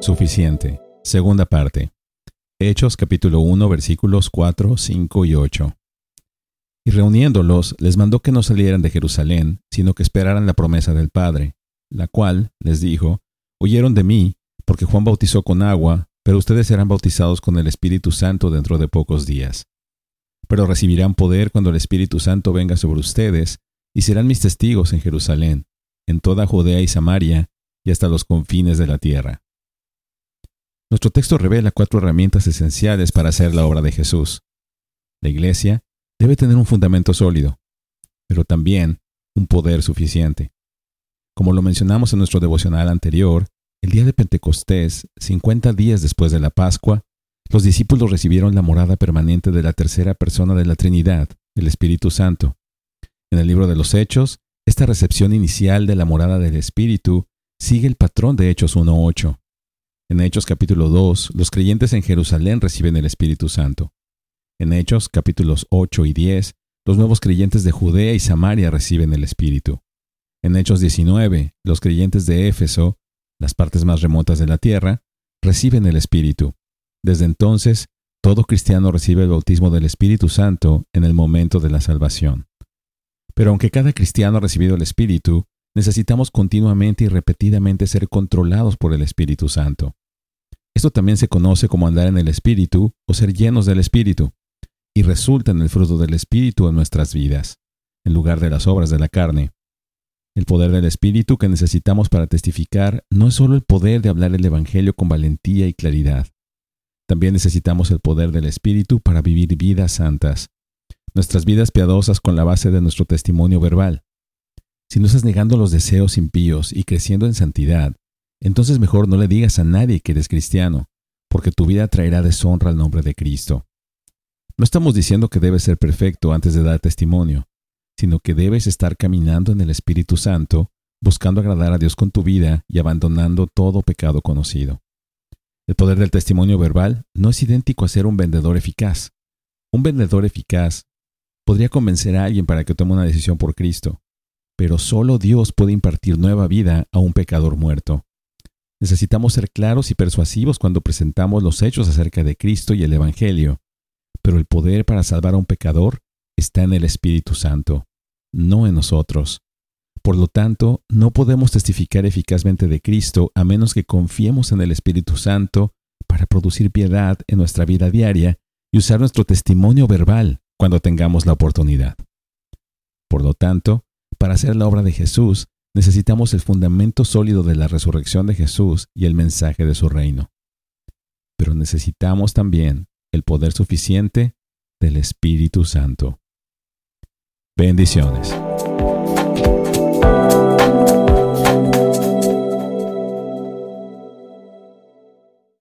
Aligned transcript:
suficiente. 0.00 0.80
Segunda 1.02 1.46
parte. 1.46 1.90
Hechos 2.60 2.96
capítulo 2.96 3.40
1 3.40 3.68
versículos 3.68 4.28
4, 4.28 4.76
5 4.76 5.24
y 5.24 5.34
8. 5.34 5.76
Y 6.84 6.90
reuniéndolos, 6.90 7.74
les 7.78 7.96
mandó 7.96 8.20
que 8.20 8.32
no 8.32 8.42
salieran 8.42 8.82
de 8.82 8.90
Jerusalén, 8.90 9.62
sino 9.70 9.94
que 9.94 10.02
esperaran 10.02 10.46
la 10.46 10.52
promesa 10.52 10.94
del 10.94 11.08
Padre, 11.08 11.56
la 11.90 12.06
cual, 12.06 12.52
les 12.60 12.80
dijo, 12.80 13.20
oyeron 13.58 13.94
de 13.94 14.04
mí, 14.04 14.36
porque 14.66 14.84
Juan 14.84 15.04
bautizó 15.04 15.42
con 15.42 15.62
agua, 15.62 16.08
pero 16.22 16.38
ustedes 16.38 16.66
serán 16.66 16.88
bautizados 16.88 17.40
con 17.40 17.58
el 17.58 17.66
Espíritu 17.66 18.12
Santo 18.12 18.50
dentro 18.50 18.76
de 18.78 18.88
pocos 18.88 19.26
días. 19.26 19.64
Pero 20.48 20.66
recibirán 20.66 21.14
poder 21.14 21.50
cuando 21.50 21.70
el 21.70 21.76
Espíritu 21.76 22.20
Santo 22.20 22.52
venga 22.52 22.76
sobre 22.76 23.00
ustedes, 23.00 23.58
y 23.94 24.02
serán 24.02 24.26
mis 24.26 24.40
testigos 24.40 24.92
en 24.92 25.00
Jerusalén, 25.00 25.66
en 26.06 26.20
toda 26.20 26.46
Judea 26.46 26.80
y 26.80 26.88
Samaria, 26.88 27.48
y 27.84 27.90
hasta 27.90 28.08
los 28.08 28.24
confines 28.24 28.78
de 28.78 28.86
la 28.86 28.98
tierra. 28.98 29.45
Nuestro 30.90 31.10
texto 31.10 31.36
revela 31.36 31.72
cuatro 31.72 31.98
herramientas 31.98 32.46
esenciales 32.46 33.10
para 33.10 33.30
hacer 33.30 33.54
la 33.54 33.66
obra 33.66 33.82
de 33.82 33.90
Jesús. 33.90 34.42
La 35.20 35.28
Iglesia 35.28 35.82
debe 36.18 36.36
tener 36.36 36.56
un 36.56 36.64
fundamento 36.64 37.12
sólido, 37.12 37.58
pero 38.28 38.44
también 38.44 39.00
un 39.34 39.48
poder 39.48 39.82
suficiente. 39.82 40.52
Como 41.36 41.52
lo 41.52 41.60
mencionamos 41.60 42.12
en 42.12 42.18
nuestro 42.18 42.38
devocional 42.38 42.88
anterior, 42.88 43.46
el 43.82 43.90
día 43.90 44.04
de 44.04 44.12
Pentecostés, 44.12 45.08
50 45.16 45.72
días 45.72 46.02
después 46.02 46.30
de 46.30 46.40
la 46.40 46.50
Pascua, 46.50 47.02
los 47.50 47.64
discípulos 47.64 48.10
recibieron 48.10 48.54
la 48.54 48.62
morada 48.62 48.96
permanente 48.96 49.50
de 49.50 49.62
la 49.62 49.72
tercera 49.72 50.14
persona 50.14 50.54
de 50.54 50.66
la 50.66 50.76
Trinidad, 50.76 51.28
el 51.56 51.66
Espíritu 51.66 52.10
Santo. 52.10 52.56
En 53.32 53.40
el 53.40 53.48
libro 53.48 53.66
de 53.66 53.76
los 53.76 53.92
Hechos, 53.94 54.38
esta 54.66 54.86
recepción 54.86 55.32
inicial 55.32 55.86
de 55.86 55.96
la 55.96 56.04
morada 56.04 56.38
del 56.38 56.56
Espíritu 56.56 57.26
sigue 57.60 57.86
el 57.86 57.96
patrón 57.96 58.36
de 58.36 58.50
Hechos 58.50 58.76
1.8. 58.76 59.38
En 60.08 60.20
Hechos 60.20 60.46
capítulo 60.46 60.88
2, 60.88 61.32
los 61.34 61.50
creyentes 61.50 61.92
en 61.92 62.00
Jerusalén 62.00 62.60
reciben 62.60 62.96
el 62.96 63.06
Espíritu 63.06 63.48
Santo. 63.48 63.92
En 64.60 64.72
Hechos 64.72 65.08
capítulos 65.08 65.66
8 65.70 66.06
y 66.06 66.12
10, 66.12 66.54
los 66.86 66.96
nuevos 66.96 67.18
creyentes 67.18 67.64
de 67.64 67.72
Judea 67.72 68.14
y 68.14 68.20
Samaria 68.20 68.70
reciben 68.70 69.12
el 69.12 69.24
Espíritu. 69.24 69.80
En 70.44 70.54
Hechos 70.54 70.78
19, 70.78 71.56
los 71.64 71.80
creyentes 71.80 72.24
de 72.26 72.46
Éfeso, 72.46 72.98
las 73.40 73.54
partes 73.54 73.84
más 73.84 74.00
remotas 74.00 74.38
de 74.38 74.46
la 74.46 74.58
tierra, 74.58 75.02
reciben 75.42 75.86
el 75.86 75.96
Espíritu. 75.96 76.54
Desde 77.02 77.24
entonces, 77.24 77.86
todo 78.22 78.44
cristiano 78.44 78.92
recibe 78.92 79.24
el 79.24 79.30
bautismo 79.30 79.70
del 79.70 79.84
Espíritu 79.84 80.28
Santo 80.28 80.84
en 80.92 81.02
el 81.02 81.14
momento 81.14 81.58
de 81.58 81.70
la 81.70 81.80
salvación. 81.80 82.46
Pero 83.34 83.50
aunque 83.50 83.70
cada 83.70 83.92
cristiano 83.92 84.36
ha 84.36 84.40
recibido 84.40 84.76
el 84.76 84.82
Espíritu, 84.82 85.46
necesitamos 85.76 86.30
continuamente 86.30 87.04
y 87.04 87.08
repetidamente 87.08 87.86
ser 87.86 88.08
controlados 88.08 88.78
por 88.78 88.94
el 88.94 89.02
Espíritu 89.02 89.50
Santo. 89.50 89.94
Esto 90.74 90.90
también 90.90 91.18
se 91.18 91.28
conoce 91.28 91.68
como 91.68 91.86
andar 91.86 92.08
en 92.08 92.16
el 92.16 92.28
Espíritu 92.28 92.94
o 93.06 93.12
ser 93.12 93.34
llenos 93.34 93.66
del 93.66 93.78
Espíritu 93.78 94.32
y 94.96 95.02
resulta 95.02 95.50
en 95.50 95.60
el 95.60 95.68
fruto 95.68 95.98
del 95.98 96.14
Espíritu 96.14 96.66
en 96.66 96.76
nuestras 96.76 97.12
vidas, 97.12 97.58
en 98.06 98.14
lugar 98.14 98.40
de 98.40 98.48
las 98.48 98.66
obras 98.66 98.88
de 98.88 98.98
la 98.98 99.10
carne. 99.10 99.50
El 100.34 100.46
poder 100.46 100.70
del 100.70 100.86
Espíritu 100.86 101.36
que 101.36 101.48
necesitamos 101.48 102.08
para 102.08 102.26
testificar 102.26 103.04
no 103.10 103.28
es 103.28 103.34
solo 103.34 103.54
el 103.54 103.62
poder 103.62 104.00
de 104.00 104.08
hablar 104.08 104.34
el 104.34 104.44
Evangelio 104.46 104.94
con 104.94 105.10
valentía 105.10 105.68
y 105.68 105.74
claridad. 105.74 106.26
También 107.06 107.34
necesitamos 107.34 107.90
el 107.90 108.00
poder 108.00 108.32
del 108.32 108.46
Espíritu 108.46 109.00
para 109.00 109.20
vivir 109.20 109.54
vidas 109.58 109.92
santas, 109.92 110.48
nuestras 111.12 111.44
vidas 111.44 111.70
piadosas 111.70 112.22
con 112.22 112.34
la 112.34 112.44
base 112.44 112.70
de 112.70 112.80
nuestro 112.80 113.04
testimonio 113.04 113.60
verbal. 113.60 114.05
Si 114.90 115.00
no 115.00 115.06
estás 115.06 115.24
negando 115.24 115.56
los 115.56 115.70
deseos 115.72 116.16
impíos 116.16 116.72
y 116.72 116.84
creciendo 116.84 117.26
en 117.26 117.34
santidad, 117.34 117.96
entonces 118.40 118.78
mejor 118.78 119.08
no 119.08 119.16
le 119.16 119.28
digas 119.28 119.58
a 119.58 119.64
nadie 119.64 120.00
que 120.00 120.12
eres 120.12 120.28
cristiano, 120.28 120.86
porque 121.28 121.50
tu 121.50 121.66
vida 121.66 121.88
traerá 121.88 122.22
deshonra 122.22 122.70
al 122.70 122.76
nombre 122.76 123.02
de 123.02 123.14
Cristo. 123.14 123.66
No 124.56 124.64
estamos 124.64 124.94
diciendo 124.94 125.28
que 125.28 125.40
debes 125.40 125.64
ser 125.64 125.76
perfecto 125.76 126.32
antes 126.32 126.54
de 126.54 126.62
dar 126.62 126.80
testimonio, 126.80 127.46
sino 127.98 128.20
que 128.20 128.34
debes 128.34 128.66
estar 128.66 128.96
caminando 128.96 129.52
en 129.52 129.60
el 129.60 129.70
Espíritu 129.70 130.16
Santo, 130.16 130.70
buscando 131.02 131.40
agradar 131.40 131.72
a 131.72 131.78
Dios 131.78 131.96
con 131.96 132.10
tu 132.10 132.22
vida 132.22 132.64
y 132.68 132.78
abandonando 132.78 133.46
todo 133.46 133.82
pecado 133.82 134.22
conocido. 134.22 134.80
El 135.68 135.74
poder 135.74 135.98
del 135.98 136.10
testimonio 136.10 136.58
verbal 136.58 137.04
no 137.14 137.30
es 137.30 137.42
idéntico 137.42 137.84
a 137.84 137.88
ser 137.88 138.06
un 138.06 138.16
vendedor 138.16 138.56
eficaz. 138.56 139.10
Un 139.72 139.82
vendedor 139.82 140.24
eficaz 140.24 140.84
podría 141.44 141.68
convencer 141.68 142.16
a 142.16 142.24
alguien 142.24 142.46
para 142.46 142.64
que 142.64 142.74
tome 142.74 142.92
una 142.92 143.04
decisión 143.04 143.36
por 143.36 143.54
Cristo, 143.54 144.00
pero 144.56 144.78
solo 144.78 145.18
Dios 145.18 145.52
puede 145.52 145.72
impartir 145.72 146.18
nueva 146.18 146.48
vida 146.48 146.86
a 146.92 146.98
un 146.98 147.12
pecador 147.12 147.56
muerto. 147.56 148.04
Necesitamos 148.80 149.34
ser 149.34 149.50
claros 149.50 149.90
y 149.90 149.94
persuasivos 149.94 150.58
cuando 150.58 150.80
presentamos 150.80 151.42
los 151.42 151.62
hechos 151.62 151.88
acerca 151.88 152.24
de 152.24 152.36
Cristo 152.36 152.74
y 152.74 152.82
el 152.82 152.92
Evangelio, 152.92 153.60
pero 154.22 154.38
el 154.38 154.44
poder 154.44 154.84
para 154.84 155.02
salvar 155.02 155.34
a 155.34 155.38
un 155.38 155.46
pecador 155.46 156.00
está 156.36 156.62
en 156.62 156.74
el 156.74 156.84
Espíritu 156.84 157.34
Santo, 157.34 157.86
no 158.32 158.66
en 158.66 158.74
nosotros. 158.74 159.40
Por 160.02 160.16
lo 160.16 160.28
tanto, 160.28 160.82
no 160.88 161.10
podemos 161.10 161.50
testificar 161.50 162.06
eficazmente 162.06 162.68
de 162.68 162.80
Cristo 162.80 163.32
a 163.34 163.44
menos 163.44 163.72
que 163.72 163.84
confiemos 163.84 164.52
en 164.52 164.60
el 164.60 164.70
Espíritu 164.70 165.16
Santo 165.16 165.72
para 166.06 166.26
producir 166.26 166.70
piedad 166.70 167.18
en 167.26 167.38
nuestra 167.38 167.64
vida 167.64 167.90
diaria 167.90 168.38
y 168.72 168.78
usar 168.78 169.00
nuestro 169.00 169.24
testimonio 169.24 169.86
verbal 169.86 170.42
cuando 170.58 170.80
tengamos 170.80 171.26
la 171.26 171.32
oportunidad. 171.32 171.96
Por 173.08 173.22
lo 173.22 173.34
tanto, 173.34 173.85
para 174.16 174.34
hacer 174.34 174.56
la 174.56 174.66
obra 174.66 174.82
de 174.82 174.92
Jesús, 174.92 175.46
necesitamos 175.74 176.34
el 176.34 176.40
fundamento 176.40 177.04
sólido 177.04 177.42
de 177.42 177.54
la 177.54 177.68
resurrección 177.68 178.26
de 178.26 178.34
Jesús 178.34 178.88
y 178.94 179.06
el 179.06 179.14
mensaje 179.14 179.64
de 179.64 179.74
su 179.74 179.88
reino. 179.88 180.30
Pero 181.38 181.54
necesitamos 181.54 182.32
también 182.32 182.88
el 183.12 183.22
poder 183.22 183.52
suficiente 183.52 184.34
del 184.80 184.96
Espíritu 184.96 185.64
Santo. 185.64 186.20
Bendiciones. 187.56 188.34